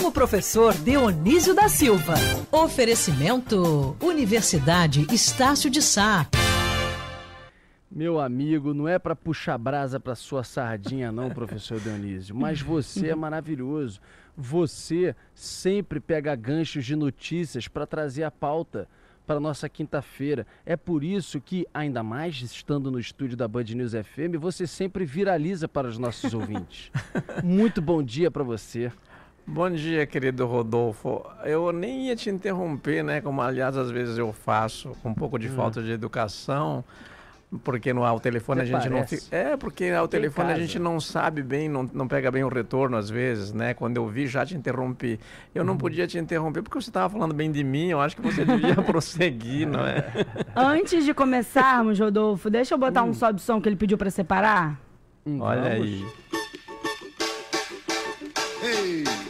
com 0.00 0.08
o 0.08 0.12
professor 0.12 0.72
Dionísio 0.72 1.54
da 1.54 1.68
Silva. 1.68 2.14
Oferecimento 2.50 3.94
Universidade 4.00 5.06
Estácio 5.12 5.68
de 5.68 5.82
Sá. 5.82 6.26
Meu 7.90 8.18
amigo, 8.18 8.72
não 8.72 8.88
é 8.88 8.98
para 8.98 9.14
puxar 9.14 9.58
brasa 9.58 10.00
para 10.00 10.14
sua 10.14 10.42
sardinha 10.42 11.12
não, 11.12 11.28
professor 11.28 11.78
Dionísio, 11.78 12.34
mas 12.34 12.62
você 12.62 13.08
é 13.08 13.14
maravilhoso. 13.14 14.00
Você 14.34 15.14
sempre 15.34 16.00
pega 16.00 16.34
ganchos 16.34 16.86
de 16.86 16.96
notícias 16.96 17.68
para 17.68 17.86
trazer 17.86 18.22
a 18.22 18.30
pauta 18.30 18.88
para 19.26 19.38
nossa 19.38 19.68
quinta-feira. 19.68 20.46
É 20.64 20.76
por 20.76 21.04
isso 21.04 21.40
que, 21.40 21.66
ainda 21.74 22.02
mais 22.02 22.40
estando 22.40 22.90
no 22.90 22.98
estúdio 22.98 23.36
da 23.36 23.46
Band 23.46 23.64
News 23.64 23.92
FM, 23.92 24.38
você 24.40 24.66
sempre 24.66 25.04
viraliza 25.04 25.68
para 25.68 25.88
os 25.88 25.98
nossos 25.98 26.32
ouvintes. 26.32 26.90
Muito 27.44 27.82
bom 27.82 28.02
dia 28.02 28.30
para 28.30 28.42
você. 28.42 28.90
Bom 29.46 29.70
dia, 29.70 30.06
querido 30.06 30.46
Rodolfo. 30.46 31.24
Eu 31.44 31.72
nem 31.72 32.06
ia 32.06 32.16
te 32.16 32.30
interromper, 32.30 33.02
né? 33.02 33.20
Como 33.20 33.42
aliás 33.42 33.76
às 33.76 33.90
vezes 33.90 34.16
eu 34.16 34.32
faço, 34.32 34.96
com 35.02 35.10
um 35.10 35.14
pouco 35.14 35.38
de 35.38 35.48
hum. 35.48 35.54
falta 35.54 35.82
de 35.82 35.90
educação. 35.90 36.84
Porque 37.64 37.92
no 37.92 38.04
ao 38.04 38.20
telefone 38.20 38.60
Você 38.60 38.62
a 38.62 38.78
gente 38.78 38.88
parece. 38.88 39.14
não 39.14 39.22
fica. 39.22 39.36
É, 39.36 39.56
porque 39.56 39.90
ao 39.90 40.06
Tem 40.06 40.20
telefone 40.20 40.50
casa. 40.50 40.60
a 40.60 40.64
gente 40.64 40.78
não 40.78 41.00
sabe 41.00 41.42
bem, 41.42 41.68
não, 41.68 41.88
não 41.92 42.06
pega 42.06 42.30
bem 42.30 42.44
o 42.44 42.48
retorno 42.48 42.96
às 42.96 43.10
vezes, 43.10 43.52
né? 43.52 43.74
Quando 43.74 43.96
eu 43.96 44.06
vi, 44.06 44.28
já 44.28 44.46
te 44.46 44.56
interrompi. 44.56 45.18
Eu 45.52 45.64
não 45.64 45.72
uhum. 45.72 45.78
podia 45.78 46.06
te 46.06 46.16
interromper 46.16 46.62
porque 46.62 46.80
você 46.80 46.90
estava 46.90 47.10
falando 47.12 47.34
bem 47.34 47.50
de 47.50 47.64
mim, 47.64 47.88
eu 47.88 48.00
acho 48.00 48.14
que 48.14 48.22
você 48.22 48.44
devia 48.44 48.76
prosseguir, 48.86 49.66
não 49.66 49.84
é? 49.84 50.06
Antes 50.54 51.04
de 51.04 51.12
começarmos, 51.12 51.98
Rodolfo, 51.98 52.48
deixa 52.48 52.74
eu 52.74 52.78
botar 52.78 53.02
hum. 53.02 53.08
um 53.08 53.14
sobe 53.14 53.40
som 53.40 53.60
que 53.60 53.68
ele 53.68 53.76
pediu 53.76 53.98
para 53.98 54.10
separar. 54.10 54.80
Hum, 55.26 55.40
Olha 55.40 55.62
vamos. 55.62 55.74
aí. 55.74 56.06
Ei! 58.62 59.29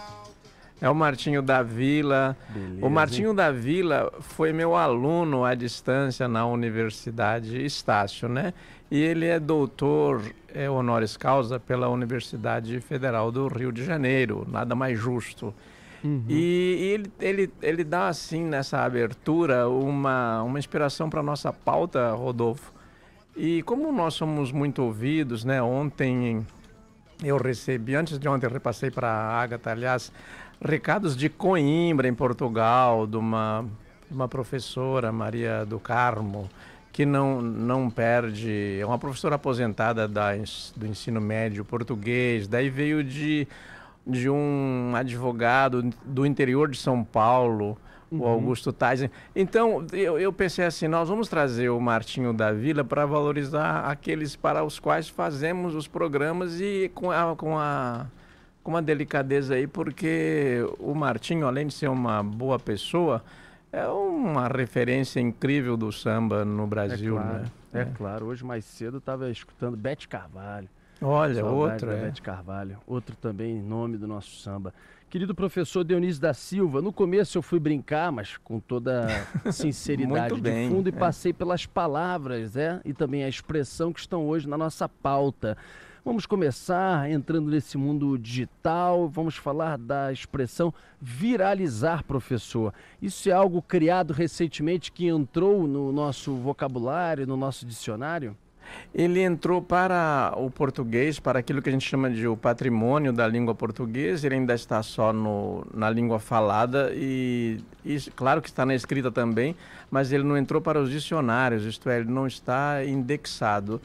É 0.81 0.89
o 0.89 0.95
Martinho 0.95 1.43
da 1.43 1.61
Vila. 1.61 2.35
Beleza, 2.49 2.85
o 2.85 2.89
Martinho 2.89 3.33
da 3.35 3.51
Vila 3.51 4.11
foi 4.19 4.51
meu 4.51 4.75
aluno 4.75 5.45
à 5.45 5.53
distância 5.53 6.27
na 6.27 6.45
Universidade 6.47 7.63
Estácio, 7.63 8.27
né? 8.27 8.51
E 8.89 8.99
ele 8.99 9.27
é 9.27 9.39
doutor 9.39 10.23
é, 10.53 10.67
honoris 10.67 11.15
causa 11.15 11.59
pela 11.59 11.87
Universidade 11.87 12.81
Federal 12.81 13.31
do 13.31 13.47
Rio 13.47 13.71
de 13.71 13.85
Janeiro, 13.85 14.45
nada 14.49 14.73
mais 14.73 14.99
justo. 14.99 15.53
Uhum. 16.03 16.25
E, 16.27 16.77
e, 16.79 16.85
ele, 16.87 17.11
ele, 17.19 17.53
ele 17.61 17.83
dá, 17.83 18.07
assim, 18.07 18.43
nessa 18.43 18.83
abertura, 18.83 19.69
uma, 19.69 20.41
uma 20.41 20.57
inspiração 20.57 21.11
para 21.11 21.19
a 21.19 21.23
nossa 21.23 21.53
pauta, 21.53 22.11
Rodolfo. 22.11 22.73
E 23.35 23.61
como 23.63 23.91
nós 23.91 24.15
somos 24.15 24.51
muito 24.51 24.81
ouvidos, 24.81 25.45
né? 25.45 25.61
Ontem 25.61 26.45
eu 27.23 27.37
recebi, 27.37 27.95
antes 27.95 28.17
de 28.17 28.27
ontem 28.27 28.45
eu 28.45 28.51
repassei 28.51 28.89
para 28.89 29.07
a 29.07 29.41
Agatha, 29.41 29.71
aliás, 29.71 30.11
recados 30.63 31.15
de 31.15 31.29
Coimbra, 31.29 32.07
em 32.07 32.13
Portugal, 32.13 33.07
de 33.07 33.17
uma, 33.17 33.65
uma 34.09 34.27
professora, 34.27 35.11
Maria 35.11 35.65
do 35.65 35.79
Carmo, 35.79 36.49
que 36.91 37.05
não, 37.05 37.41
não 37.41 37.89
perde, 37.89 38.79
é 38.79 38.85
uma 38.85 38.99
professora 38.99 39.35
aposentada 39.35 40.07
da, 40.07 40.31
do 40.75 40.85
ensino 40.85 41.21
médio 41.21 41.65
português, 41.65 42.47
daí 42.47 42.69
veio 42.69 43.03
de 43.03 43.47
de 44.05 44.29
um 44.29 44.93
advogado 44.95 45.83
do 46.03 46.25
interior 46.25 46.69
de 46.69 46.77
São 46.77 47.03
Paulo, 47.03 47.77
uhum. 48.11 48.21
o 48.21 48.25
Augusto 48.25 48.73
Tais. 48.73 49.07
Então, 49.35 49.85
eu, 49.93 50.19
eu, 50.19 50.33
pensei 50.33 50.65
assim, 50.65 50.87
nós 50.87 51.07
vamos 51.07 51.27
trazer 51.27 51.69
o 51.69 51.79
Martinho 51.79 52.33
da 52.33 52.51
Vila 52.51 52.83
para 52.83 53.05
valorizar 53.05 53.85
aqueles 53.89 54.35
para 54.35 54.63
os 54.63 54.79
quais 54.79 55.07
fazemos 55.07 55.75
os 55.75 55.87
programas 55.87 56.59
e 56.59 56.91
com 56.93 57.11
a, 57.11 57.35
com 57.35 57.57
a 57.57 58.07
com 58.63 58.71
uma 58.71 58.81
delicadeza 58.81 59.55
aí, 59.55 59.67
porque 59.67 60.65
o 60.79 60.93
Martinho, 60.93 61.47
além 61.47 61.67
de 61.67 61.73
ser 61.73 61.89
uma 61.89 62.21
boa 62.21 62.59
pessoa, 62.59 63.23
é 63.71 63.87
uma 63.87 64.47
referência 64.47 65.19
incrível 65.19 65.77
do 65.77 65.91
samba 65.91 66.43
no 66.43 66.67
Brasil, 66.67 67.17
é 67.17 67.21
claro, 67.21 67.39
né? 67.39 67.45
É, 67.73 67.79
é 67.79 67.85
claro. 67.85 68.25
Hoje 68.25 68.43
mais 68.43 68.65
cedo 68.65 68.95
eu 68.95 68.99
estava 68.99 69.29
escutando 69.29 69.77
Bete 69.77 70.07
Carvalho. 70.07 70.67
Olha, 71.01 71.43
outro. 71.45 71.91
É. 71.91 72.11
Carvalho, 72.21 72.77
outro 72.85 73.15
também 73.15 73.61
nome 73.61 73.97
do 73.97 74.07
nosso 74.07 74.35
samba. 74.39 74.73
Querido 75.09 75.35
professor 75.35 75.83
Dionísio 75.83 76.21
da 76.21 76.33
Silva, 76.33 76.81
no 76.81 76.93
começo 76.93 77.37
eu 77.37 77.41
fui 77.41 77.59
brincar, 77.59 78.11
mas 78.11 78.37
com 78.37 78.59
toda 78.59 79.07
sinceridade 79.51 80.35
de 80.35 80.41
bem, 80.41 80.69
fundo, 80.69 80.87
e 80.87 80.93
é. 80.93 80.97
passei 80.97 81.33
pelas 81.33 81.65
palavras 81.65 82.55
é, 82.55 82.79
e 82.85 82.93
também 82.93 83.23
a 83.23 83.27
expressão 83.27 83.91
que 83.91 83.99
estão 83.99 84.25
hoje 84.25 84.47
na 84.47 84.57
nossa 84.57 84.87
pauta. 84.87 85.57
Vamos 86.03 86.25
começar 86.25 87.11
entrando 87.11 87.51
nesse 87.51 87.77
mundo 87.77 88.17
digital, 88.17 89.07
vamos 89.07 89.35
falar 89.35 89.77
da 89.77 90.11
expressão 90.11 90.73
viralizar, 90.99 92.03
professor. 92.03 92.73
Isso 92.99 93.29
é 93.29 93.31
algo 93.31 93.61
criado 93.61 94.11
recentemente 94.11 94.91
que 94.91 95.07
entrou 95.07 95.67
no 95.67 95.91
nosso 95.91 96.33
vocabulário, 96.33 97.27
no 97.27 97.37
nosso 97.37 97.67
dicionário? 97.67 98.35
ele 98.93 99.21
entrou 99.21 99.61
para 99.61 100.33
o 100.37 100.49
português, 100.49 101.19
para 101.19 101.39
aquilo 101.39 101.61
que 101.61 101.69
a 101.69 101.71
gente 101.71 101.87
chama 101.87 102.09
de 102.09 102.27
o 102.27 102.37
patrimônio 102.37 103.11
da 103.11 103.27
língua 103.27 103.53
portuguesa, 103.53 104.25
ele 104.25 104.35
ainda 104.35 104.53
está 104.53 104.81
só 104.81 105.11
no, 105.11 105.65
na 105.73 105.89
língua 105.89 106.19
falada 106.19 106.91
e, 106.93 107.59
e, 107.83 107.99
claro 108.15 108.41
que 108.41 108.47
está 108.47 108.65
na 108.65 108.75
escrita 108.75 109.11
também, 109.11 109.55
mas 109.89 110.11
ele 110.11 110.23
não 110.23 110.37
entrou 110.37 110.61
para 110.61 110.79
os 110.79 110.89
dicionários, 110.89 111.65
isto 111.65 111.89
é, 111.89 111.99
ele 111.99 112.09
não 112.09 112.27
está 112.27 112.83
indexado. 112.85 113.81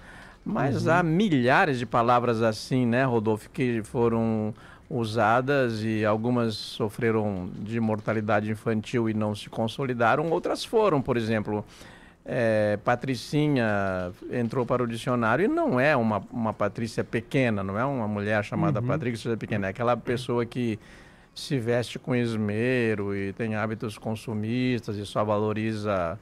Mas 0.49 0.87
uhum. 0.87 0.93
há 0.93 1.03
milhares 1.03 1.77
de 1.77 1.85
palavras 1.85 2.41
assim, 2.41 2.87
né, 2.87 3.03
Rodolfo, 3.03 3.51
que 3.51 3.83
foram 3.83 4.55
usadas 4.89 5.83
e 5.83 6.05
algumas 6.05 6.55
sofreram 6.55 7.51
de 7.59 7.81
mortalidade 7.81 8.49
infantil 8.49 9.11
e 9.11 9.15
não 9.15 9.35
se 9.35 9.51
consolidaram, 9.51 10.31
outras 10.31 10.65
foram, 10.65 11.03
por 11.03 11.17
exemplo, 11.17 11.65
é, 12.25 12.79
Patricinha 12.85 14.13
entrou 14.31 14.65
para 14.65 14.85
o 14.85 14.87
dicionário 14.87 15.47
e 15.47 15.49
não 15.49 15.81
é 15.81 15.97
uma, 15.97 16.23
uma 16.31 16.53
Patrícia 16.53 17.03
pequena, 17.03 17.65
não 17.65 17.77
é 17.77 17.85
uma 17.85 18.07
mulher 18.07 18.45
chamada 18.45 18.81
uhum. 18.81 18.87
Patrícia 18.87 19.37
pequena, 19.37 19.67
é 19.67 19.71
aquela 19.71 19.97
pessoa 19.97 20.47
que 20.47 20.79
se 21.35 21.59
veste 21.59 21.99
com 21.99 22.15
esmero 22.15 23.17
e 23.17 23.33
tem 23.33 23.57
hábitos 23.57 23.99
consumistas 23.99 24.97
e 24.97 25.05
só 25.05 25.25
valoriza 25.25 26.17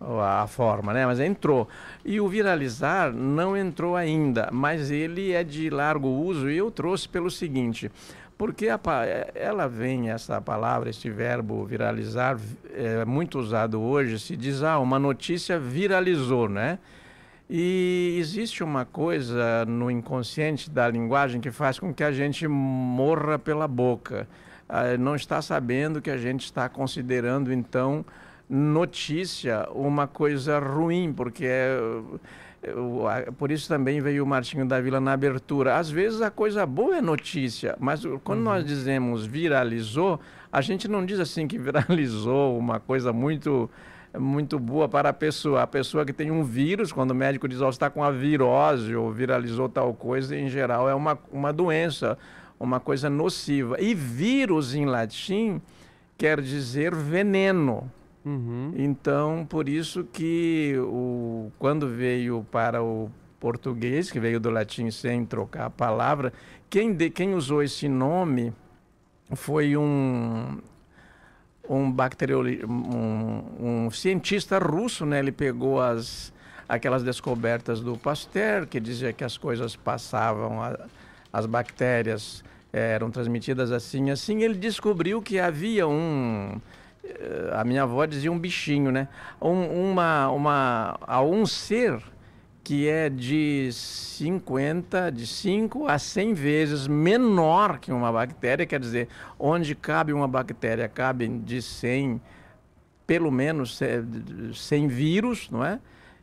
a, 0.00 0.46
forma, 0.46 0.92
né? 0.92 1.04
Mas 1.04 1.20
entrou. 1.20 1.68
E 2.04 2.20
o 2.20 2.28
viralizar 2.28 3.12
não 3.12 3.56
entrou 3.56 3.96
ainda, 3.96 4.48
mas 4.50 4.90
ele 4.90 5.32
é 5.32 5.44
de 5.44 5.68
largo 5.68 6.08
uso 6.08 6.50
e 6.50 6.56
eu 6.56 6.70
trouxe 6.70 7.08
pelo 7.08 7.30
seguinte: 7.30 7.90
porque 8.38 8.68
a, 8.68 8.80
ela 9.34 9.68
vem, 9.68 10.10
essa 10.10 10.40
palavra, 10.40 10.88
este 10.88 11.10
verbo 11.10 11.64
viralizar, 11.66 12.38
é 12.72 13.04
muito 13.04 13.38
usado 13.38 13.80
hoje, 13.80 14.18
se 14.18 14.36
diz, 14.36 14.62
ah, 14.62 14.78
uma 14.78 14.98
notícia 14.98 15.58
viralizou, 15.58 16.48
né? 16.48 16.78
E 17.52 18.16
existe 18.18 18.62
uma 18.62 18.84
coisa 18.84 19.64
no 19.66 19.90
inconsciente 19.90 20.70
da 20.70 20.88
linguagem 20.88 21.40
que 21.40 21.50
faz 21.50 21.80
com 21.80 21.92
que 21.92 22.04
a 22.04 22.12
gente 22.12 22.46
morra 22.46 23.38
pela 23.38 23.66
boca. 23.66 24.28
Ah, 24.68 24.96
não 24.96 25.16
está 25.16 25.42
sabendo 25.42 26.00
que 26.00 26.10
a 26.10 26.16
gente 26.16 26.44
está 26.44 26.68
considerando, 26.68 27.52
então, 27.52 28.06
notícia 28.50 29.68
uma 29.72 30.08
coisa 30.08 30.58
ruim, 30.58 31.12
porque 31.12 31.44
é 31.46 31.78
por 33.38 33.50
isso 33.50 33.66
também 33.66 34.00
veio 34.00 34.22
o 34.22 34.26
Martinho 34.26 34.66
da 34.66 34.80
Vila 34.80 35.00
na 35.00 35.12
abertura. 35.12 35.78
Às 35.78 35.90
vezes 35.90 36.20
a 36.20 36.30
coisa 36.30 36.66
boa 36.66 36.96
é 36.96 37.00
notícia, 37.00 37.74
mas 37.80 38.02
quando 38.22 38.40
uhum. 38.40 38.44
nós 38.44 38.64
dizemos 38.66 39.24
viralizou, 39.24 40.20
a 40.52 40.60
gente 40.60 40.86
não 40.86 41.06
diz 41.06 41.18
assim 41.18 41.46
que 41.48 41.56
viralizou 41.58 42.58
uma 42.58 42.78
coisa 42.78 43.12
muito 43.12 43.70
muito 44.18 44.58
boa 44.58 44.88
para 44.88 45.10
a 45.10 45.12
pessoa. 45.12 45.62
A 45.62 45.66
pessoa 45.68 46.04
que 46.04 46.12
tem 46.12 46.32
um 46.32 46.42
vírus, 46.42 46.90
quando 46.90 47.12
o 47.12 47.14
médico 47.14 47.48
diz, 47.48 47.60
oh, 47.60 47.68
está 47.68 47.88
com 47.88 48.02
a 48.02 48.10
virose 48.10 48.94
ou 48.96 49.12
viralizou 49.12 49.68
tal 49.68 49.94
coisa, 49.94 50.36
em 50.36 50.48
geral 50.48 50.88
é 50.88 50.94
uma, 50.94 51.16
uma 51.30 51.52
doença, 51.52 52.18
uma 52.58 52.80
coisa 52.80 53.08
nociva. 53.08 53.76
E 53.80 53.94
vírus 53.94 54.74
em 54.74 54.84
latim 54.84 55.62
quer 56.18 56.40
dizer 56.40 56.92
veneno. 56.92 57.88
Uhum. 58.24 58.72
Então, 58.76 59.46
por 59.48 59.68
isso 59.68 60.04
que 60.04 60.74
o, 60.78 61.50
quando 61.58 61.88
veio 61.88 62.46
para 62.50 62.82
o 62.82 63.10
português, 63.38 64.10
que 64.10 64.20
veio 64.20 64.38
do 64.38 64.50
latim 64.50 64.90
sem 64.90 65.24
trocar 65.24 65.66
a 65.66 65.70
palavra, 65.70 66.32
quem, 66.68 66.92
de, 66.92 67.08
quem 67.08 67.34
usou 67.34 67.62
esse 67.62 67.88
nome 67.88 68.52
foi 69.34 69.76
um, 69.76 70.58
um, 71.68 71.90
bacterioli, 71.90 72.62
um, 72.64 73.86
um 73.86 73.90
cientista 73.90 74.58
russo, 74.58 75.06
né? 75.06 75.18
Ele 75.20 75.32
pegou 75.32 75.80
as, 75.80 76.32
aquelas 76.68 77.02
descobertas 77.02 77.80
do 77.80 77.96
Pasteur, 77.96 78.66
que 78.66 78.78
dizia 78.78 79.12
que 79.12 79.24
as 79.24 79.38
coisas 79.38 79.74
passavam, 79.74 80.62
a, 80.62 80.78
as 81.32 81.46
bactérias 81.46 82.44
eh, 82.72 82.92
eram 82.92 83.10
transmitidas 83.10 83.72
assim, 83.72 84.10
assim, 84.10 84.42
ele 84.42 84.54
descobriu 84.54 85.22
que 85.22 85.38
havia 85.38 85.88
um 85.88 86.60
a 87.52 87.64
minha 87.64 87.82
avó 87.82 88.04
dizia 88.04 88.30
um 88.30 88.38
bichinho, 88.38 88.90
né? 88.90 89.08
Um, 89.40 89.90
uma, 89.90 90.28
uma, 90.30 90.98
a 91.02 91.22
um 91.22 91.46
ser 91.46 92.00
que 92.62 92.88
é 92.88 93.08
de 93.08 93.70
50, 93.72 95.10
de 95.10 95.26
5 95.26 95.88
a 95.88 95.98
100 95.98 96.34
vezes 96.34 96.86
menor 96.86 97.78
que 97.78 97.90
uma 97.90 98.12
bactéria, 98.12 98.66
quer 98.66 98.78
dizer, 98.78 99.08
onde 99.38 99.74
cabe 99.74 100.12
uma 100.12 100.28
bactéria, 100.28 100.88
cabe 100.88 101.26
de 101.26 101.62
100, 101.62 102.20
pelo 103.06 103.30
menos 103.30 103.80
100 104.54 104.88
vírus, 104.88 105.50
não 105.50 105.64
é? 105.64 105.80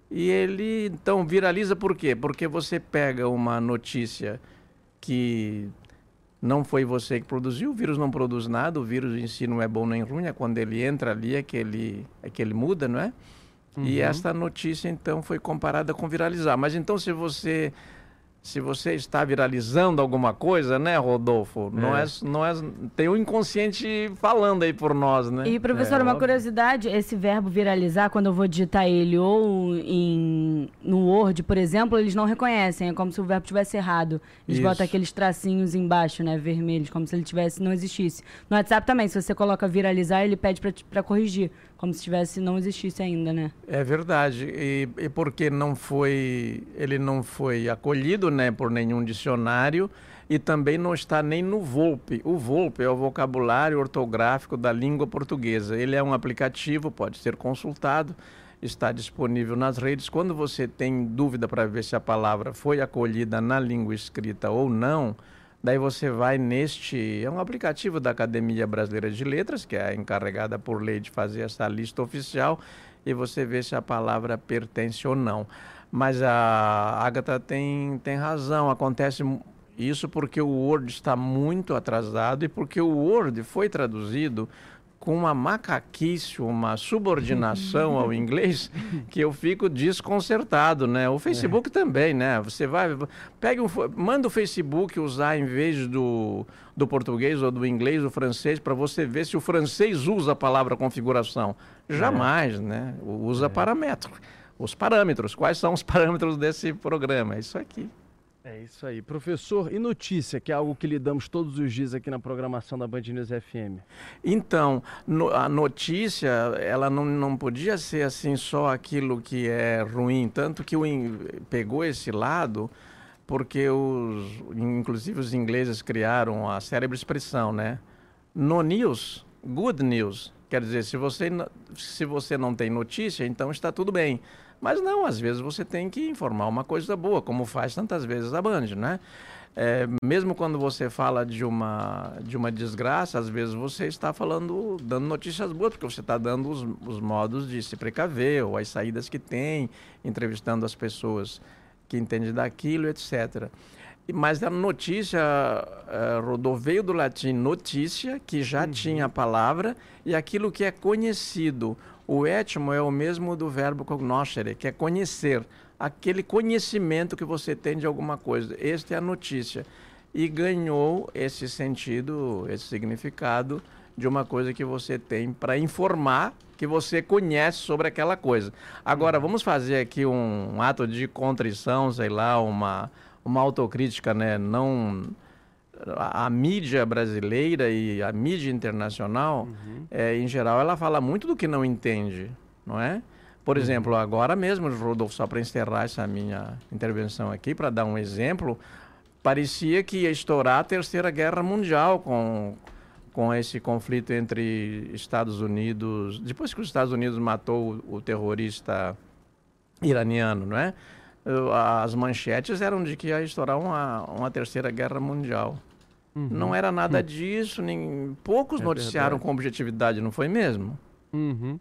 E 0.09 0.29
ele, 0.29 0.85
então, 0.85 1.25
viraliza 1.25 1.75
por 1.75 1.95
quê? 1.95 2.15
Porque 2.15 2.47
você 2.47 2.79
pega 2.79 3.27
uma 3.27 3.59
notícia 3.59 4.39
que 5.01 5.69
não 6.41 6.63
foi 6.63 6.85
você 6.85 7.19
que 7.19 7.25
produziu, 7.25 7.71
o 7.71 7.73
vírus 7.73 7.97
não 7.97 8.11
produz 8.11 8.47
nada, 8.47 8.79
o 8.79 8.83
vírus 8.83 9.17
em 9.17 9.27
si 9.27 9.47
não 9.47 9.61
é 9.61 9.67
bom 9.67 9.85
nem 9.85 10.03
ruim, 10.03 10.25
é 10.25 10.33
quando 10.33 10.57
ele 10.57 10.83
entra 10.83 11.11
ali 11.11 11.35
é 11.35 11.41
que 11.41 11.57
ele, 11.57 12.05
é 12.21 12.29
que 12.29 12.41
ele 12.41 12.53
muda, 12.53 12.87
não 12.87 12.99
é? 12.99 13.11
Uhum. 13.75 13.83
E 13.83 14.01
esta 14.01 14.33
notícia, 14.33 14.89
então, 14.89 15.21
foi 15.21 15.37
comparada 15.39 15.93
com 15.93 16.07
viralizar. 16.07 16.57
Mas 16.57 16.73
então, 16.73 16.97
se 16.97 17.11
você 17.11 17.71
se 18.47 18.61
você 18.61 18.95
está 18.95 19.25
viralizando 19.25 20.01
alguma 20.01 20.33
coisa, 20.33 20.79
né, 20.79 20.97
Rodolfo? 20.97 21.69
É. 21.75 21.81
Não, 21.81 21.97
é, 21.97 22.05
não 22.23 22.45
é. 22.45 22.53
Tem 22.95 23.09
o 23.09 23.11
um 23.11 23.17
inconsciente 23.17 24.09
falando 24.15 24.63
aí 24.63 24.71
por 24.71 24.93
nós, 24.93 25.29
né? 25.29 25.49
E, 25.49 25.59
professor, 25.59 25.99
é, 25.99 26.03
uma 26.03 26.11
óbvio. 26.11 26.19
curiosidade: 26.27 26.87
esse 26.87 27.13
verbo 27.13 27.49
viralizar, 27.49 28.09
quando 28.09 28.27
eu 28.27 28.33
vou 28.33 28.47
digitar 28.47 28.87
ele 28.87 29.17
ou 29.17 29.75
em, 29.75 30.69
no 30.81 31.07
Word, 31.07 31.43
por 31.43 31.57
exemplo, 31.57 31.99
eles 31.99 32.15
não 32.15 32.23
reconhecem. 32.23 32.87
É 32.87 32.93
como 32.93 33.11
se 33.11 33.19
o 33.19 33.25
verbo 33.25 33.45
tivesse 33.45 33.75
errado. 33.75 34.21
Eles 34.47 34.59
Isso. 34.59 34.67
botam 34.67 34.85
aqueles 34.85 35.11
tracinhos 35.11 35.75
embaixo, 35.75 36.23
né, 36.23 36.37
vermelhos, 36.37 36.89
como 36.89 37.05
se 37.05 37.13
ele 37.17 37.23
tivesse, 37.23 37.61
não 37.61 37.73
existisse. 37.73 38.23
No 38.49 38.55
WhatsApp 38.55 38.87
também, 38.87 39.09
se 39.09 39.21
você 39.21 39.35
coloca 39.35 39.67
viralizar, 39.67 40.23
ele 40.23 40.37
pede 40.37 40.61
para 40.89 41.03
corrigir 41.03 41.51
como 41.77 41.93
se 41.93 42.01
tivesse 42.01 42.39
não 42.39 42.57
existisse 42.57 43.01
ainda, 43.01 43.31
né? 43.31 43.51
É 43.67 43.83
verdade. 43.83 44.45
E, 44.49 44.89
e 44.97 45.09
porque 45.09 45.49
não 45.49 45.75
foi, 45.75 46.63
ele 46.75 46.97
não 46.97 47.23
foi 47.23 47.69
acolhido, 47.69 48.31
né, 48.31 48.51
por 48.51 48.69
nenhum 48.71 49.03
dicionário 49.03 49.89
e 50.29 50.37
também 50.37 50.77
não 50.77 50.93
está 50.93 51.23
nem 51.23 51.41
no 51.41 51.61
Volpe. 51.61 52.21
O 52.23 52.37
Volpe 52.37 52.83
é 52.83 52.89
o 52.89 52.95
vocabulário 52.95 53.79
ortográfico 53.79 54.57
da 54.57 54.71
língua 54.71 55.07
portuguesa. 55.07 55.77
Ele 55.77 55.95
é 55.95 56.03
um 56.03 56.13
aplicativo, 56.13 56.91
pode 56.91 57.17
ser 57.19 57.35
consultado, 57.35 58.15
está 58.61 58.91
disponível 58.91 59.55
nas 59.55 59.77
redes. 59.77 60.09
Quando 60.09 60.33
você 60.33 60.67
tem 60.67 61.05
dúvida 61.05 61.47
para 61.47 61.65
ver 61.65 61.83
se 61.83 61.95
a 61.95 61.99
palavra 61.99 62.53
foi 62.53 62.81
acolhida 62.81 63.39
na 63.39 63.59
língua 63.59 63.95
escrita 63.95 64.49
ou 64.49 64.69
não, 64.69 65.15
Daí 65.63 65.77
você 65.77 66.09
vai 66.09 66.37
neste. 66.37 67.23
É 67.23 67.29
um 67.29 67.39
aplicativo 67.39 67.99
da 67.99 68.11
Academia 68.11 68.67
Brasileira 68.67 69.09
de 69.09 69.23
Letras, 69.23 69.65
que 69.65 69.75
é 69.75 69.93
encarregada 69.93 70.57
por 70.59 70.81
lei 70.81 70.99
de 70.99 71.09
fazer 71.09 71.41
essa 71.41 71.67
lista 71.67 72.01
oficial, 72.01 72.59
e 73.05 73.13
você 73.13 73.45
vê 73.45 73.61
se 73.63 73.75
a 73.75 73.81
palavra 73.81 74.37
pertence 74.37 75.07
ou 75.07 75.15
não. 75.15 75.47
Mas 75.91 76.21
a 76.21 76.99
Agatha 77.01 77.39
tem, 77.39 77.99
tem 78.03 78.17
razão, 78.17 78.69
acontece 78.69 79.23
isso 79.77 80.09
porque 80.09 80.41
o 80.41 80.47
Word 80.47 80.91
está 80.91 81.15
muito 81.15 81.75
atrasado 81.75 82.43
e 82.43 82.47
porque 82.47 82.81
o 82.81 82.89
Word 82.89 83.43
foi 83.43 83.69
traduzido 83.69 84.49
com 84.99 85.15
uma 85.15 85.33
macaquice, 85.33 86.41
uma 86.41 86.75
subordinação 86.75 87.97
ao 87.97 88.11
inglês, 88.13 88.71
que 89.09 89.19
eu 89.19 89.31
fico 89.31 89.69
desconcertado, 89.69 90.87
né? 90.87 91.09
O 91.09 91.19
Facebook 91.19 91.69
é. 91.69 91.71
também, 91.71 92.13
né? 92.13 92.41
Você 92.41 92.67
vai, 92.67 92.97
pega 93.39 93.63
um, 93.63 93.67
manda 93.95 94.27
o 94.27 94.31
Facebook 94.31 94.99
usar 94.99 95.37
em 95.37 95.45
vez 95.45 95.87
do, 95.87 96.45
do 96.75 96.87
português 96.87 97.41
ou 97.41 97.51
do 97.51 97.65
inglês, 97.65 98.03
o 98.03 98.09
francês, 98.09 98.59
para 98.59 98.73
você 98.73 99.05
ver 99.05 99.25
se 99.25 99.37
o 99.37 99.41
francês 99.41 100.07
usa 100.07 100.33
a 100.33 100.35
palavra 100.35 100.75
configuração. 100.75 101.55
Jamais, 101.87 102.55
é. 102.55 102.59
né? 102.59 102.95
Usa 103.01 103.45
é. 103.45 103.49
parâmetro. 103.49 104.11
Os 104.59 104.73
parâmetros. 104.73 105.35
Quais 105.35 105.57
são 105.57 105.73
os 105.73 105.83
parâmetros 105.83 106.37
desse 106.37 106.73
programa? 106.73 107.35
É 107.35 107.39
isso 107.39 107.57
aqui. 107.57 107.89
É 108.49 108.61
isso 108.61 108.87
aí. 108.87 109.01
Professor, 109.01 109.73
e 109.73 109.77
notícia, 109.77 110.39
que 110.39 110.53
é 110.53 110.55
algo 110.55 110.73
que 110.73 110.87
lidamos 110.87 111.27
todos 111.27 111.59
os 111.59 111.73
dias 111.73 111.93
aqui 111.93 112.09
na 112.09 112.17
programação 112.17 112.77
da 112.77 112.87
Band 112.87 113.01
News 113.01 113.27
FM? 113.27 113.81
Então, 114.23 114.81
no, 115.05 115.27
a 115.31 115.49
notícia, 115.49 116.29
ela 116.57 116.89
não, 116.89 117.03
não 117.03 117.35
podia 117.35 117.77
ser 117.77 118.03
assim 118.03 118.37
só 118.37 118.69
aquilo 118.69 119.19
que 119.19 119.49
é 119.49 119.81
ruim, 119.81 120.29
tanto 120.29 120.63
que 120.63 120.77
o 120.77 120.83
pegou 121.49 121.83
esse 121.83 122.09
lado 122.09 122.71
porque 123.25 123.67
os, 123.67 124.41
inclusive 124.55 125.19
os 125.19 125.33
ingleses 125.33 125.81
criaram 125.81 126.49
a 126.49 126.61
cérebro 126.61 126.95
expressão, 126.95 127.51
né? 127.51 127.77
No 128.33 128.61
news, 128.61 129.25
good 129.45 129.83
news. 129.83 130.33
Quer 130.49 130.61
dizer, 130.61 130.85
se 130.85 130.95
você, 130.95 131.29
se 131.75 132.05
você 132.05 132.37
não 132.37 132.55
tem 132.55 132.69
notícia, 132.69 133.25
então 133.25 133.51
está 133.51 133.73
tudo 133.73 133.91
bem. 133.91 134.21
Mas 134.59 134.81
não, 134.81 135.05
às 135.05 135.19
vezes 135.19 135.41
você 135.41 135.63
tem 135.63 135.89
que 135.89 136.09
informar 136.09 136.47
uma 136.47 136.63
coisa 136.63 136.95
boa, 136.95 137.21
como 137.21 137.45
faz 137.45 137.75
tantas 137.75 138.03
vezes 138.05 138.33
a 138.33 138.41
Band, 138.41 138.75
né? 138.75 138.99
É, 139.59 139.87
mesmo 140.03 140.35
quando 140.35 140.59
você 140.59 140.87
fala 140.87 141.25
de 141.25 141.43
uma, 141.43 142.13
de 142.21 142.37
uma 142.37 142.51
desgraça, 142.51 143.17
às 143.17 143.27
vezes 143.27 143.55
você 143.55 143.87
está 143.87 144.13
falando, 144.13 144.77
dando 144.83 145.07
notícias 145.07 145.51
boas, 145.51 145.71
porque 145.71 145.85
você 145.85 146.01
está 146.01 146.15
dando 146.15 146.47
os, 146.47 146.61
os 146.85 146.99
modos 146.99 147.49
de 147.49 147.63
se 147.63 147.75
precaver, 147.75 148.45
ou 148.45 148.55
as 148.55 148.67
saídas 148.67 149.09
que 149.09 149.17
tem, 149.17 149.67
entrevistando 150.05 150.63
as 150.63 150.75
pessoas 150.75 151.41
que 151.89 151.97
entendem 151.97 152.31
daquilo, 152.31 152.87
etc. 152.87 153.49
Mas 154.13 154.41
a 154.43 154.49
notícia, 154.49 155.19
uh, 155.19 156.23
Rodô, 156.23 156.55
veio 156.55 156.81
do 156.81 156.93
latim 156.93 157.33
notícia, 157.33 158.21
que 158.25 158.43
já 158.43 158.63
uhum. 158.63 158.71
tinha 158.71 159.05
a 159.05 159.09
palavra, 159.09 159.75
e 160.05 160.15
aquilo 160.15 160.51
que 160.51 160.63
é 160.63 160.71
conhecido. 160.71 161.75
O 162.07 162.25
etmo 162.25 162.71
é 162.71 162.81
o 162.81 162.89
mesmo 162.89 163.35
do 163.35 163.49
verbo 163.49 163.83
cognoscere, 163.83 164.55
que 164.55 164.69
é 164.69 164.71
conhecer. 164.71 165.45
Aquele 165.77 166.23
conhecimento 166.23 167.17
que 167.17 167.25
você 167.25 167.53
tem 167.53 167.77
de 167.77 167.85
alguma 167.85 168.17
coisa. 168.17 168.55
Esta 168.59 168.93
é 168.93 168.97
a 168.97 169.01
notícia. 169.01 169.65
E 170.13 170.29
ganhou 170.29 171.09
esse 171.13 171.49
sentido, 171.49 172.47
esse 172.49 172.63
significado 172.63 173.61
de 173.97 174.07
uma 174.07 174.23
coisa 174.23 174.53
que 174.53 174.63
você 174.63 174.97
tem 174.97 175.33
para 175.33 175.57
informar 175.57 176.33
que 176.55 176.65
você 176.65 177.01
conhece 177.01 177.59
sobre 177.59 177.87
aquela 177.87 178.15
coisa. 178.15 178.51
Agora, 178.83 179.19
vamos 179.19 179.43
fazer 179.43 179.79
aqui 179.79 180.05
um, 180.05 180.55
um 180.55 180.61
ato 180.61 180.87
de 180.87 181.07
contrição, 181.07 181.91
sei 181.91 182.09
lá, 182.09 182.41
uma, 182.41 182.89
uma 183.23 183.41
autocrítica, 183.41 184.13
né? 184.13 184.37
Não 184.37 185.03
a, 185.95 186.25
a, 186.25 186.29
mídia 186.29 186.85
brasileira 186.85 187.69
e 187.69 188.01
a 188.01 188.11
mídia 188.11 188.51
internacional, 188.51 189.47
uhum. 189.47 189.85
é, 189.91 190.15
em 190.15 190.27
geral, 190.27 190.59
ela 190.59 190.75
fala 190.75 190.99
muito 190.99 191.27
do 191.27 191.35
que 191.35 191.47
não 191.47 191.63
entende, 191.63 192.31
não 192.65 192.79
é? 192.79 193.01
Por 193.43 193.57
uhum. 193.57 193.63
exemplo, 193.63 193.95
agora 193.95 194.35
mesmo, 194.35 194.69
Rodolfo, 194.69 195.13
só 195.13 195.27
para 195.27 195.39
encerrar 195.39 195.83
essa 195.83 196.05
minha 196.07 196.57
intervenção 196.71 197.31
aqui, 197.31 197.55
para 197.55 197.69
dar 197.69 197.85
um 197.85 197.97
exemplo, 197.97 198.57
parecia 199.21 199.83
que 199.83 199.99
ia 199.99 200.11
estourar 200.11 200.59
a 200.59 200.63
Terceira 200.63 201.11
Guerra 201.11 201.43
Mundial 201.43 201.99
com, 201.99 202.55
com 203.13 203.33
esse 203.33 203.59
conflito 203.59 204.11
entre 204.11 204.89
Estados 204.93 205.41
Unidos, 205.41 206.19
depois 206.19 206.53
que 206.53 206.61
os 206.61 206.67
Estados 206.67 206.91
Unidos 206.91 207.17
matou 207.17 207.81
o, 207.87 207.95
o 207.95 208.01
terrorista 208.01 208.97
iraniano, 209.81 210.45
não 210.45 210.57
é? 210.57 210.73
As 211.83 211.93
manchetes 211.93 212.61
eram 212.61 212.83
de 212.83 212.95
que 212.95 213.07
ia 213.07 213.21
estourar 213.21 213.59
uma, 213.59 214.03
uma 214.03 214.31
terceira 214.31 214.71
guerra 214.71 214.99
mundial. 214.99 215.57
Uhum. 216.17 216.29
Não 216.31 216.55
era 216.55 216.71
nada 216.71 216.97
uhum. 216.97 217.03
disso, 217.03 217.61
nem 217.61 218.17
poucos 218.23 218.59
é 218.59 218.63
noticiaram 218.63 219.17
verdade. 219.17 219.23
com 219.23 219.31
objetividade, 219.31 220.01
não 220.01 220.11
foi 220.11 220.27
mesmo? 220.27 220.77
Uhum. 221.13 221.59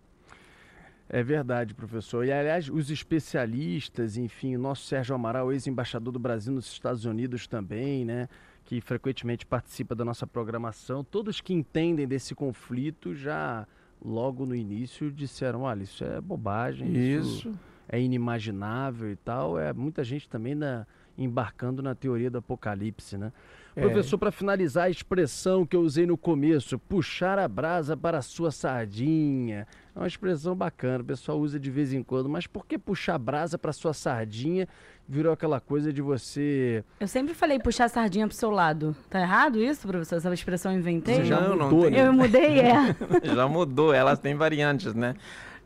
É 1.10 1.22
verdade, 1.22 1.74
professor. 1.74 2.24
E, 2.24 2.32
aliás, 2.32 2.70
os 2.70 2.90
especialistas, 2.90 4.16
enfim, 4.16 4.56
o 4.56 4.58
nosso 4.58 4.86
Sérgio 4.86 5.14
Amaral, 5.14 5.52
ex-embaixador 5.52 6.10
do 6.10 6.18
Brasil 6.18 6.54
nos 6.54 6.66
Estados 6.72 7.04
Unidos 7.04 7.46
também, 7.46 8.06
né? 8.06 8.28
Que 8.64 8.80
frequentemente 8.80 9.44
participa 9.44 9.94
da 9.94 10.04
nossa 10.04 10.26
programação, 10.26 11.04
todos 11.04 11.40
que 11.40 11.52
entendem 11.52 12.08
desse 12.08 12.34
conflito 12.34 13.14
já 13.14 13.66
logo 14.02 14.46
no 14.46 14.54
início 14.54 15.12
disseram: 15.12 15.62
olha, 15.62 15.82
isso 15.82 16.02
é 16.02 16.18
bobagem, 16.20 16.96
isso, 16.96 17.48
isso 17.48 17.58
é 17.88 18.00
inimaginável 18.00 19.12
e 19.12 19.16
tal. 19.16 19.58
É 19.58 19.72
muita 19.72 20.02
gente 20.02 20.28
também 20.28 20.54
na, 20.54 20.86
embarcando 21.16 21.82
na 21.82 21.94
teoria 21.94 22.30
do 22.30 22.38
apocalipse, 22.38 23.16
né? 23.16 23.32
É. 23.76 23.82
Professor, 23.82 24.16
para 24.16 24.32
finalizar 24.32 24.84
a 24.84 24.90
expressão 24.90 25.66
que 25.66 25.76
eu 25.76 25.82
usei 25.82 26.06
no 26.06 26.16
começo, 26.16 26.78
puxar 26.78 27.38
a 27.38 27.46
brasa 27.46 27.94
para 27.94 28.16
a 28.16 28.22
sua 28.22 28.50
sardinha. 28.50 29.66
É 29.94 29.98
uma 29.98 30.08
expressão 30.08 30.56
bacana, 30.56 31.02
o 31.02 31.06
pessoal 31.06 31.38
usa 31.38 31.60
de 31.60 31.70
vez 31.70 31.92
em 31.92 32.02
quando, 32.02 32.26
mas 32.26 32.46
por 32.46 32.66
que 32.66 32.78
puxar 32.78 33.16
a 33.16 33.18
brasa 33.18 33.58
para 33.58 33.70
a 33.70 33.74
sua 33.74 33.92
sardinha 33.92 34.66
virou 35.06 35.30
aquela 35.30 35.60
coisa 35.60 35.92
de 35.92 36.00
você. 36.00 36.82
Eu 36.98 37.06
sempre 37.06 37.34
falei 37.34 37.58
puxar 37.58 37.84
a 37.84 37.88
sardinha 37.88 38.26
pro 38.26 38.34
seu 38.34 38.50
lado. 38.50 38.96
Tá 39.10 39.20
errado 39.20 39.62
isso, 39.62 39.86
professor? 39.86 40.16
Essa 40.16 40.32
expressão 40.32 40.72
eu 40.72 40.78
inventei? 40.78 41.22
já 41.24 41.38
não, 41.38 41.50
mudou, 41.50 41.82
não 41.82 41.90
tem... 41.90 41.98
Eu 41.98 42.12
mudei, 42.14 42.60
é. 42.60 42.96
já 43.34 43.46
mudou, 43.46 43.92
elas 43.92 44.18
têm 44.18 44.34
variantes, 44.34 44.94
né? 44.94 45.14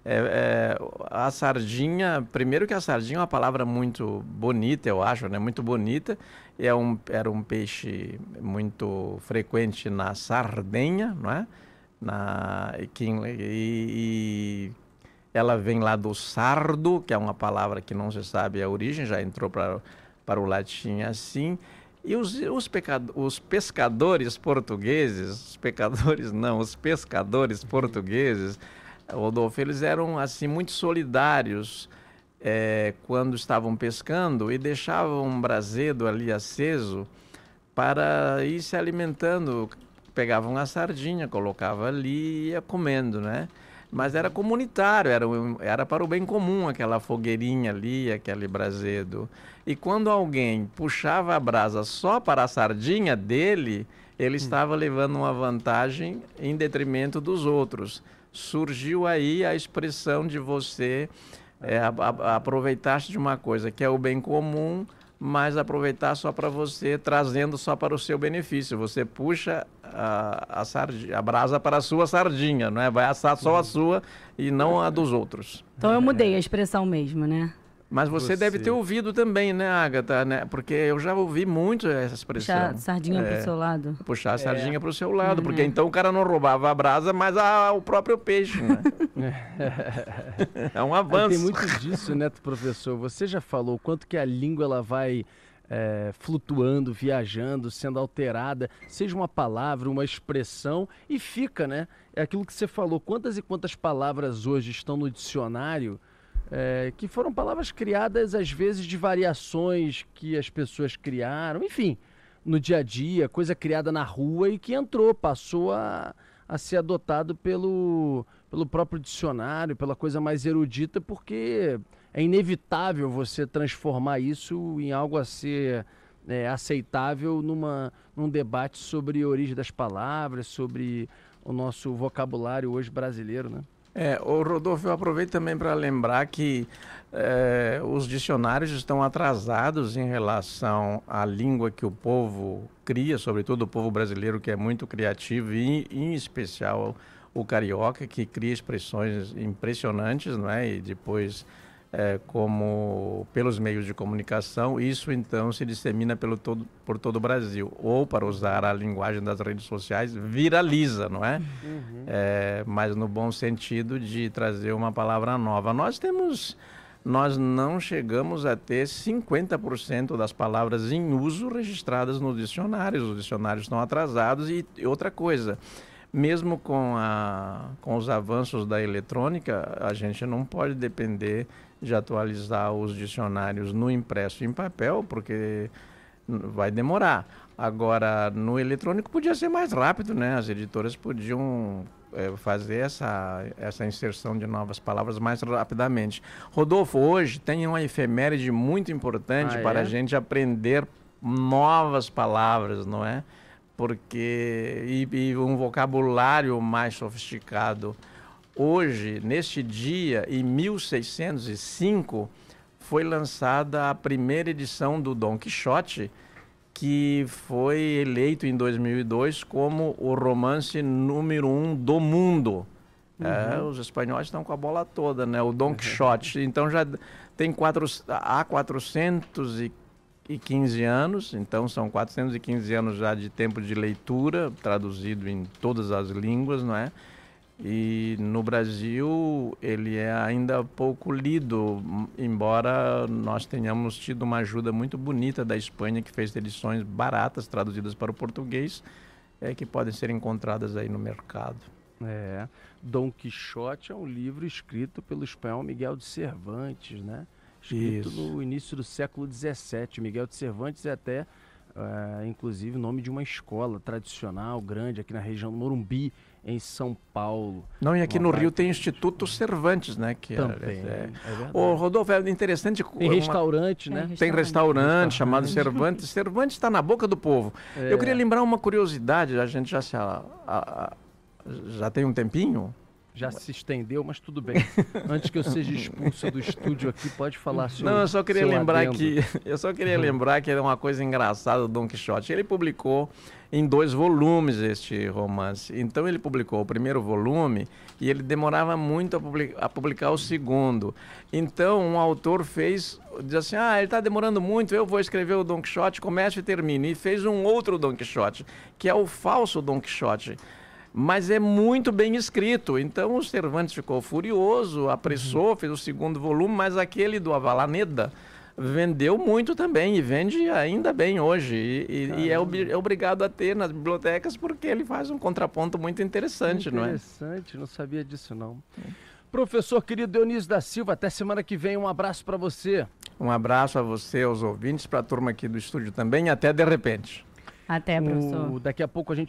É, 0.05 0.17
é, 0.17 0.79
a 1.11 1.31
sardinha, 1.31 2.27
primeiro 2.33 2.67
que 2.67 2.73
a 2.73 2.81
sardinha 2.81 3.19
é 3.19 3.21
uma 3.21 3.27
palavra 3.27 3.67
muito 3.67 4.25
bonita, 4.27 4.89
eu 4.89 5.03
acho, 5.03 5.29
né? 5.29 5.39
Muito 5.39 5.63
bonita. 5.63 6.19
É 6.59 6.75
um, 6.75 6.99
era 7.09 7.31
um 7.31 7.43
peixe 7.43 8.19
muito 8.41 9.19
frequente 9.21 9.91
na 9.91 10.15
Sardenha, 10.15 11.17
não 11.21 11.31
é? 11.31 11.47
Na, 12.01 12.75
e, 12.79 12.89
e, 13.29 14.73
ela 15.35 15.57
vem 15.57 15.81
lá 15.81 15.97
do 15.97 16.15
sardo, 16.15 17.05
que 17.07 17.13
é 17.13 17.19
uma 17.19 17.35
palavra 17.35 17.81
que 17.81 17.95
não 17.95 18.11
se 18.11 18.25
sabe 18.25 18.63
a 18.63 18.69
origem, 18.69 19.05
já 19.05 19.21
entrou 19.21 19.51
para, 19.51 19.81
para 20.25 20.41
o 20.41 20.47
latim 20.47 21.03
assim. 21.03 21.59
E 22.05 22.17
os, 22.17 22.41
os, 22.41 22.67
pecado, 22.67 23.13
os 23.15 23.39
pescadores 23.39 24.39
portugueses, 24.39 25.51
os 25.51 25.57
pecadores 25.59 26.33
não, 26.33 26.59
os 26.59 26.75
pescadores 26.75 27.63
portugueses, 27.63 28.59
Rodolfo, 29.13 29.61
eles 29.61 29.83
eram 29.83 30.19
assim 30.19 30.47
muito 30.47 30.73
solidários 30.73 31.89
é, 32.41 32.95
quando 33.07 33.37
estavam 33.37 33.77
pescando 33.77 34.51
e 34.51 34.59
deixavam 34.59 35.27
um 35.27 35.41
brasedo 35.41 36.09
ali 36.09 36.33
aceso 36.33 37.07
para 37.75 38.45
ir 38.45 38.63
se 38.63 38.77
alimentando. 38.77 39.69
Pegavam 40.15 40.57
a 40.57 40.67
sardinha, 40.67 41.29
colocava 41.29 41.87
ali 41.87 42.09
e 42.09 42.49
ia 42.49 42.61
comendo, 42.61 43.21
né? 43.21 43.49
Mas 43.93 44.15
era 44.15 44.31
comunitário, 44.31 45.11
era, 45.11 45.27
era 45.61 45.87
para 45.87 46.03
o 46.05 46.07
bem 46.07 46.25
comum 46.25 46.69
aquela 46.69 47.01
fogueirinha 47.01 47.71
ali, 47.71 48.13
aquele 48.13 48.47
brasedo. 48.47 49.29
E 49.67 49.75
quando 49.75 50.11
alguém 50.11 50.71
puxava 50.77 51.35
a 51.35 51.41
brasa 51.41 51.85
só 51.85 52.21
para 52.21 52.45
a 52.45 52.49
sardinha 52.49 53.17
dele, 53.17 53.87
ele 54.19 54.35
hum. 54.35 54.37
estava 54.37 54.77
levando 54.77 55.17
uma 55.17 55.33
vantagem 55.33 56.23
em 56.39 56.57
detrimento 56.57 57.21
dos 57.21 57.47
outros. 57.47 58.03
Surgiu 58.33 59.07
aí 59.07 59.45
a 59.45 59.55
expressão 59.55 60.27
de 60.27 60.39
você 60.39 61.09
é, 61.61 61.81
aproveitar-se 62.35 63.11
de 63.11 63.19
uma 63.19 63.37
coisa 63.37 63.71
que 63.71 63.85
é 63.85 63.89
o 63.89 63.99
bem 63.99 64.21
comum, 64.21 64.87
mas 65.19 65.57
aproveitar 65.57 66.15
só 66.15 66.33
para 66.33 66.49
você, 66.49 66.97
trazendo 66.97 67.59
só 67.59 67.77
para 67.77 67.95
o 67.95 67.99
seu 67.99 68.17
benefício. 68.17 68.79
Você 68.79 69.05
puxa 69.05 69.67
a, 69.83 70.61
a, 70.61 70.65
sardinha, 70.65 71.19
a 71.19 71.23
brasa 71.23 71.61
para 71.61 71.77
a 71.77 71.81
sua 71.81 72.07
sardinha, 72.07 72.71
não 72.71 72.81
é? 72.81 72.91
Vai 72.91 73.05
assar 73.05 73.37
só 73.37 73.57
a 73.57 73.65
sua 73.65 74.03
e 74.39 74.51
não 74.51 74.81
a 74.81 74.89
dos 74.89 75.13
outros. 75.13 75.63
Então 75.77 75.93
eu 75.93 76.01
mudei 76.01 76.35
a 76.35 76.39
expressão 76.39 76.87
mesmo, 76.87 77.27
né? 77.27 77.53
Mas 77.91 78.09
você, 78.09 78.29
você, 78.29 78.37
deve 78.37 78.61
ter 78.61 78.71
ouvido 78.71 79.13
também, 79.13 79.53
né, 79.53 79.69
Agatha? 79.69 80.25
Né? 80.25 80.45
Porque 80.45 80.73
eu 80.73 81.01
já 81.01 81.13
ouvi 81.13 81.45
muito 81.45 81.89
essa 81.89 82.15
expressão. 82.15 82.55
Puxar 82.55 82.71
a 82.71 82.77
sardinha 82.77 83.21
é, 83.21 83.25
para 83.25 83.39
o 83.41 83.43
seu 83.43 83.57
lado. 83.57 83.99
Puxar 84.05 84.35
a 84.35 84.39
sardinha 84.39 84.77
é. 84.77 84.79
para 84.79 84.89
o 84.89 84.93
seu 84.93 85.11
lado. 85.11 85.43
Porque 85.43 85.61
uhum. 85.61 85.67
então 85.67 85.89
o 85.89 85.91
cara 85.91 86.13
não 86.13 86.23
roubava 86.23 86.71
a 86.71 86.75
brasa, 86.75 87.13
mas 87.13 87.37
a, 87.37 87.73
o 87.73 87.83
próprio 87.83 88.17
peixe, 88.17 88.63
né? 88.63 88.81
é 90.73 90.81
um 90.81 90.95
avanço. 90.95 91.31
Tem 91.31 91.39
muito 91.39 91.67
disso, 91.81 92.15
né, 92.15 92.31
professor? 92.31 92.97
Você 92.97 93.27
já 93.27 93.41
falou 93.41 93.77
quanto 93.77 94.07
que 94.07 94.17
a 94.17 94.25
língua 94.25 94.67
ela 94.67 94.83
vai 94.83 95.27
é, 95.69 96.13
flutuando, 96.17 96.93
viajando, 96.93 97.73
sendo 97.73 97.99
alterada, 97.99 98.71
seja 98.87 99.17
uma 99.17 99.27
palavra, 99.27 99.91
uma 99.91 100.05
expressão, 100.05 100.89
e 101.09 101.19
fica, 101.19 101.67
né? 101.67 101.89
É 102.15 102.23
aquilo 102.23 102.47
que 102.47 102.55
você 102.55 102.69
falou. 102.69 103.01
Quantas 103.01 103.37
e 103.37 103.43
quantas 103.43 103.75
palavras 103.75 104.47
hoje 104.47 104.71
estão 104.71 104.97
no 104.97 105.11
dicionário 105.11 105.99
é, 106.51 106.93
que 106.97 107.07
foram 107.07 107.33
palavras 107.33 107.71
criadas 107.71 108.35
às 108.35 108.51
vezes 108.51 108.85
de 108.85 108.97
variações 108.97 110.05
que 110.15 110.37
as 110.37 110.51
pessoas 110.51 110.97
criaram, 110.97 111.63
enfim, 111.63 111.97
no 112.45 112.59
dia 112.59 112.79
a 112.79 112.83
dia, 112.83 113.29
coisa 113.29 113.55
criada 113.55 113.93
na 113.93 114.03
rua 114.03 114.49
e 114.49 114.59
que 114.59 114.75
entrou, 114.75 115.15
passou 115.15 115.73
a, 115.73 116.15
a 116.49 116.59
ser 116.59 116.79
adotado 116.79 117.35
pelo, 117.35 118.27
pelo 118.51 118.67
próprio 118.67 118.99
dicionário, 118.99 119.77
pela 119.77 119.95
coisa 119.95 120.21
mais 120.21 120.45
erudita, 120.45 121.01
porque 121.01 121.79
é 122.13 122.23
inevitável 122.23 123.09
você 123.09 123.47
transformar 123.47 124.19
isso 124.19 124.81
em 124.81 124.91
algo 124.91 125.17
a 125.17 125.25
ser 125.25 125.87
é, 126.27 126.49
aceitável 126.49 127.43
numa, 127.43 127.93
num 128.17 128.29
debate 128.29 128.79
sobre 128.79 129.23
a 129.23 129.29
origem 129.29 129.55
das 129.55 129.71
palavras, 129.71 130.47
sobre 130.47 131.09
o 131.45 131.53
nosso 131.53 131.95
vocabulário 131.95 132.73
hoje 132.73 132.91
brasileiro, 132.91 133.49
né? 133.49 133.63
É, 133.95 134.21
o 134.23 134.43
Rodolfo, 134.43 134.87
eu 134.87 134.93
aproveito 134.93 135.31
também 135.31 135.57
para 135.57 135.75
lembrar 135.75 136.25
que 136.27 136.67
é, 137.13 137.81
os 137.83 138.07
dicionários 138.07 138.71
estão 138.71 139.03
atrasados 139.03 139.97
em 139.97 140.09
relação 140.09 141.03
à 141.09 141.25
língua 141.25 141.71
que 141.71 141.85
o 141.85 141.91
povo 141.91 142.71
cria, 142.85 143.19
sobretudo 143.19 143.63
o 143.63 143.67
povo 143.67 143.91
brasileiro, 143.91 144.39
que 144.39 144.51
é 144.51 144.57
muito 144.57 144.87
criativo, 144.87 145.53
e 145.53 145.87
em 145.91 146.15
especial 146.15 146.97
o 147.35 147.45
carioca, 147.45 148.07
que 148.07 148.25
cria 148.25 148.53
expressões 148.53 149.35
impressionantes, 149.37 150.37
não 150.37 150.49
é? 150.49 150.69
E 150.69 150.81
depois 150.81 151.45
é, 151.93 152.21
como 152.27 153.27
pelos 153.33 153.59
meios 153.59 153.85
de 153.85 153.93
comunicação, 153.93 154.79
isso 154.79 155.11
então 155.11 155.53
se 155.53 155.65
dissemina 155.65 156.15
pelo 156.15 156.37
todo, 156.37 156.67
por 156.85 156.99
todo 156.99 157.17
o 157.17 157.21
Brasil. 157.21 157.73
Ou, 157.83 158.07
para 158.07 158.25
usar 158.25 158.65
a 158.65 158.73
linguagem 158.73 159.23
das 159.23 159.41
redes 159.41 159.65
sociais, 159.65 160.15
viraliza, 160.15 161.09
não 161.09 161.25
é? 161.25 161.39
Uhum. 161.39 162.05
é? 162.07 162.63
Mas 162.67 162.95
no 162.95 163.09
bom 163.09 163.33
sentido 163.33 163.99
de 163.99 164.31
trazer 164.31 164.73
uma 164.73 164.93
palavra 164.93 165.37
nova. 165.37 165.73
Nós 165.73 165.99
temos. 165.99 166.57
Nós 167.03 167.39
não 167.39 167.81
chegamos 167.81 168.45
a 168.45 168.55
ter 168.55 168.85
50% 168.85 170.19
das 170.19 170.35
palavras 170.35 170.93
em 170.93 171.15
uso 171.15 171.49
registradas 171.49 172.21
nos 172.21 172.37
dicionários. 172.37 173.03
Os 173.05 173.17
dicionários 173.17 173.65
estão 173.65 173.81
atrasados. 173.81 174.51
E 174.51 174.67
outra 174.85 175.11
coisa, 175.11 175.59
mesmo 176.13 176.59
com, 176.59 176.95
a, 176.99 177.71
com 177.81 177.97
os 177.97 178.11
avanços 178.11 178.67
da 178.67 178.83
eletrônica, 178.83 179.79
a 179.81 179.95
gente 179.95 180.27
não 180.27 180.45
pode 180.45 180.75
depender 180.75 181.47
de 181.81 181.95
atualizar 181.95 182.73
os 182.73 182.95
dicionários 182.95 183.73
no 183.73 183.91
impresso 183.91 184.45
em 184.45 184.53
papel, 184.53 185.05
porque 185.09 185.71
vai 186.29 186.71
demorar. 186.71 187.27
Agora, 187.57 188.31
no 188.31 188.59
eletrônico 188.59 189.11
podia 189.11 189.35
ser 189.35 189.49
mais 189.49 189.73
rápido, 189.73 190.15
né? 190.15 190.37
As 190.37 190.49
editoras 190.49 190.97
podiam 190.97 191.85
é, 192.13 192.35
fazer 192.37 192.79
essa, 192.79 193.45
essa 193.59 193.85
inserção 193.85 194.37
de 194.37 194.47
novas 194.47 194.79
palavras 194.79 195.19
mais 195.19 195.43
rapidamente. 195.43 196.23
Rodolfo, 196.53 196.99
hoje 196.99 197.39
tem 197.39 197.67
uma 197.67 197.83
efeméride 197.83 198.51
muito 198.51 198.91
importante 198.91 199.57
ah, 199.59 199.63
para 199.63 199.81
é? 199.81 199.83
a 199.83 199.85
gente 199.85 200.17
aprender 200.17 200.87
novas 201.23 202.09
palavras, 202.09 202.87
não 202.87 203.05
é? 203.05 203.23
Porque 203.77 204.85
e, 204.87 205.31
e 205.31 205.37
um 205.37 205.57
vocabulário 205.57 206.61
mais 206.61 206.95
sofisticado. 206.95 207.97
Hoje, 208.57 209.21
neste 209.23 209.63
dia, 209.63 210.27
em 210.29 210.43
1605, 210.43 212.29
foi 212.79 213.05
lançada 213.05 213.89
a 213.89 213.95
primeira 213.95 214.51
edição 214.51 215.01
do 215.01 215.15
Dom 215.15 215.39
Quixote, 215.39 216.11
que 216.75 217.25
foi 217.29 217.79
eleito 217.79 218.45
em 218.47 218.57
2002 218.57 219.45
como 219.45 219.95
o 219.99 220.15
romance 220.15 220.83
número 220.83 221.47
um 221.49 221.77
do 221.77 222.01
mundo. 222.01 222.67
Uhum. 223.19 223.27
É, 223.27 223.63
os 223.63 223.79
espanhóis 223.79 224.27
estão 224.27 224.43
com 224.43 224.53
a 224.53 224.57
bola 224.57 224.85
toda, 224.85 225.25
né? 225.27 225.41
O 225.43 225.53
Dom 225.53 225.75
Quixote. 225.75 226.41
Então 226.41 226.69
já 226.71 226.87
tem 227.37 227.53
quatro, 227.53 227.85
há 228.09 228.43
415 228.45 230.85
anos, 230.85 231.35
então 231.35 231.69
são 231.69 231.91
415 231.91 232.75
anos 232.75 232.97
já 232.97 233.15
de 233.15 233.29
tempo 233.29 233.61
de 233.61 233.75
leitura, 233.75 234.51
traduzido 234.63 235.29
em 235.29 235.45
todas 235.61 235.93
as 235.93 236.09
línguas, 236.09 236.63
não 236.63 236.75
é? 236.75 236.91
E 237.63 238.17
no 238.19 238.43
Brasil 238.43 239.57
ele 239.61 239.97
é 239.97 240.13
ainda 240.13 240.65
pouco 240.65 241.13
lido, 241.13 241.83
embora 242.17 243.07
nós 243.07 243.45
tenhamos 243.45 243.99
tido 243.99 244.23
uma 244.23 244.39
ajuda 244.39 244.73
muito 244.73 244.97
bonita 244.97 245.45
da 245.45 245.57
Espanha 245.57 246.01
que 246.01 246.11
fez 246.11 246.35
edições 246.35 246.83
baratas 246.83 247.47
traduzidas 247.47 247.95
para 247.95 248.11
o 248.11 248.15
português, 248.15 248.83
é, 249.41 249.55
que 249.55 249.67
podem 249.67 249.93
ser 249.93 250.09
encontradas 250.09 250.75
aí 250.75 250.89
no 250.89 250.99
mercado. 250.99 251.59
É, 252.03 252.49
Dom 252.83 253.13
Quixote 253.13 253.93
é 253.93 253.95
um 253.95 254.07
livro 254.07 254.47
escrito 254.47 255.03
pelo 255.03 255.23
espanhol 255.23 255.63
Miguel 255.63 255.97
de 255.97 256.05
Cervantes, 256.05 257.03
né? 257.03 257.27
Escrito 257.61 258.09
Isso. 258.09 258.21
no 258.23 258.43
início 258.43 258.75
do 258.75 258.83
século 258.83 259.31
XVII. 259.31 260.01
Miguel 260.01 260.27
de 260.27 260.35
Cervantes 260.35 260.87
é 260.87 260.93
até, 260.93 261.27
é, 261.77 262.27
inclusive, 262.27 262.79
nome 262.79 263.03
de 263.03 263.11
uma 263.11 263.23
escola 263.23 263.79
tradicional 263.79 264.63
grande 264.63 265.03
aqui 265.03 265.13
na 265.13 265.21
região 265.21 265.53
do 265.53 265.59
Morumbi, 265.59 266.11
em 266.45 266.59
São 266.59 266.97
Paulo. 267.13 267.65
Não, 267.81 267.97
e 267.97 268.03
aqui 268.03 268.19
no 268.19 268.31
Rio 268.31 268.51
tem 268.51 268.71
Instituto 268.71 269.27
Cervantes, 269.27 269.97
né? 269.97 270.17
Que 270.19 270.35
é- 270.35 270.37
Também, 270.37 270.79
é, 270.79 271.11
é, 271.25 271.31
é 271.33 271.51
O 271.53 271.75
Rodolfo, 271.75 272.13
é 272.13 272.31
interessante... 272.31 272.83
Tem 272.83 273.09
uma, 273.09 273.15
restaurante, 273.15 273.91
né? 273.91 274.09
Tem 274.19 274.31
restaurante, 274.33 274.37
restaurante 274.37 275.15
chamado 275.15 275.49
Cervantes. 275.49 276.09
Cervantes 276.09 276.57
está 276.57 276.71
na 276.71 276.81
boca 276.81 277.07
do 277.07 277.17
povo. 277.17 277.53
É. 277.77 277.93
Eu 277.93 277.99
queria 277.99 278.15
lembrar 278.15 278.43
uma 278.43 278.59
curiosidade, 278.59 279.39
a 279.39 279.47
gente 279.47 279.71
já 279.71 279.83
se... 279.83 279.97
A, 279.97 280.23
a, 280.47 280.93
já 281.69 281.91
tem 281.91 282.05
um 282.05 282.13
tempinho, 282.13 282.75
Já 283.15 283.31
se 283.31 283.51
estendeu, 283.51 284.05
mas 284.05 284.21
tudo 284.21 284.41
bem. 284.41 284.57
Antes 285.09 285.31
que 285.31 285.39
eu 285.39 285.43
seja 285.43 285.73
expulso 285.73 286.31
do 286.31 286.39
estúdio 286.39 286.91
aqui, 286.91 287.09
pode 287.11 287.37
falar 287.37 287.69
seu 287.69 287.85
Não, 287.85 288.01
eu 288.01 288.09
só 288.09 288.23
queria 288.23 288.47
lembrar 288.47 288.81
adendo. 288.81 288.97
que 288.97 289.17
eu 289.45 289.59
só 289.59 289.73
queria 289.73 289.97
uhum. 289.97 290.03
lembrar 290.03 290.41
que 290.41 290.51
era 290.51 290.63
uma 290.63 290.77
coisa 290.77 291.03
engraçada 291.03 291.63
do 291.63 291.69
Don 291.69 291.89
Quixote. 291.89 292.33
Ele 292.33 292.45
publicou 292.45 293.11
em 293.53 293.67
dois 293.67 293.93
volumes 293.93 294.59
este 294.59 295.09
romance. 295.09 295.73
Então 295.77 296.07
ele 296.07 296.19
publicou 296.19 296.61
o 296.61 296.65
primeiro 296.65 297.03
volume 297.03 297.67
e 298.01 298.09
ele 298.09 298.23
demorava 298.23 298.77
muito 298.77 299.17
a, 299.17 299.21
publicar, 299.21 299.65
a 299.65 299.69
publicar 299.69 300.11
o 300.11 300.19
segundo. 300.19 300.95
Então 301.33 301.81
um 301.81 301.99
autor 301.99 302.45
fez, 302.45 303.01
diz 303.25 303.35
assim, 303.35 303.57
ah, 303.57 303.77
ele 303.79 303.87
está 303.87 304.01
demorando 304.01 304.41
muito, 304.41 304.75
eu 304.75 304.87
vou 304.87 305.01
escrever 305.01 305.35
o 305.35 305.45
Don 305.45 305.61
Quixote, 305.61 306.01
começo 306.01 306.39
e 306.39 306.43
termino. 306.43 306.87
E 306.87 306.95
fez 306.95 307.25
um 307.25 307.43
outro 307.43 307.77
Don 307.77 307.95
Quixote, 307.95 308.47
que 308.79 308.89
é 308.89 308.95
o 308.95 309.07
falso 309.07 309.61
Don 309.61 309.81
Quixote 309.81 310.37
mas 310.93 311.31
é 311.31 311.39
muito 311.39 311.93
bem 311.93 312.17
escrito. 312.17 312.79
Então 312.79 313.17
o 313.17 313.23
Cervantes 313.23 313.75
ficou 313.75 314.01
furioso, 314.01 314.89
apressou, 314.89 315.51
uhum. 315.51 315.57
fez 315.57 315.73
o 315.73 315.77
segundo 315.77 316.19
volume, 316.19 316.55
mas 316.55 316.77
aquele 316.77 317.19
do 317.19 317.33
Avalaneda 317.33 318.13
vendeu 318.57 319.17
muito 319.17 319.55
também 319.55 319.97
e 319.97 320.03
vende 320.03 320.51
ainda 320.51 320.93
bem 320.93 321.19
hoje. 321.19 321.57
E, 321.89 322.13
e 322.19 322.31
é, 322.31 322.39
ob 322.39 322.71
é, 322.71 322.77
obrigado 322.77 323.23
a 323.23 323.29
ter 323.29 323.57
nas 323.57 323.73
bibliotecas 323.73 324.37
porque 324.37 324.67
ele 324.67 324.85
faz 324.85 325.11
um 325.11 325.19
contraponto 325.19 325.79
muito 325.79 326.03
interessante, 326.03 326.69
interessante 326.69 326.75
não 326.75 326.85
é? 326.85 326.89
Interessante, 326.89 327.57
não 327.57 327.67
sabia 327.67 328.05
disso 328.05 328.35
não. 328.35 328.63
É. 328.79 329.11
Professor 329.31 329.83
querido 329.83 330.13
Dionísio 330.13 330.51
da 330.51 330.61
Silva, 330.61 330.95
até 330.95 331.09
semana 331.09 331.43
que 331.43 331.57
vem. 331.57 331.77
Um 331.77 331.87
abraço 331.87 332.25
para 332.25 332.37
você. 332.37 332.85
Um 333.19 333.31
abraço 333.31 333.79
a 333.79 333.83
você, 333.83 334.23
aos 334.23 334.43
ouvintes, 334.43 334.87
para 334.87 334.99
a 334.99 335.03
turma 335.05 335.31
aqui 335.31 335.47
do 335.47 335.57
estúdio 335.57 335.93
também. 335.93 336.29
Até 336.29 336.53
de 336.53 336.65
repente. 336.65 337.25
Até, 337.69 338.01
professor. 338.01 338.51
O, 338.51 338.59
daqui 338.59 338.83
a 338.83 338.89
pouco 338.89 339.13
a 339.13 339.17
gente 339.17 339.29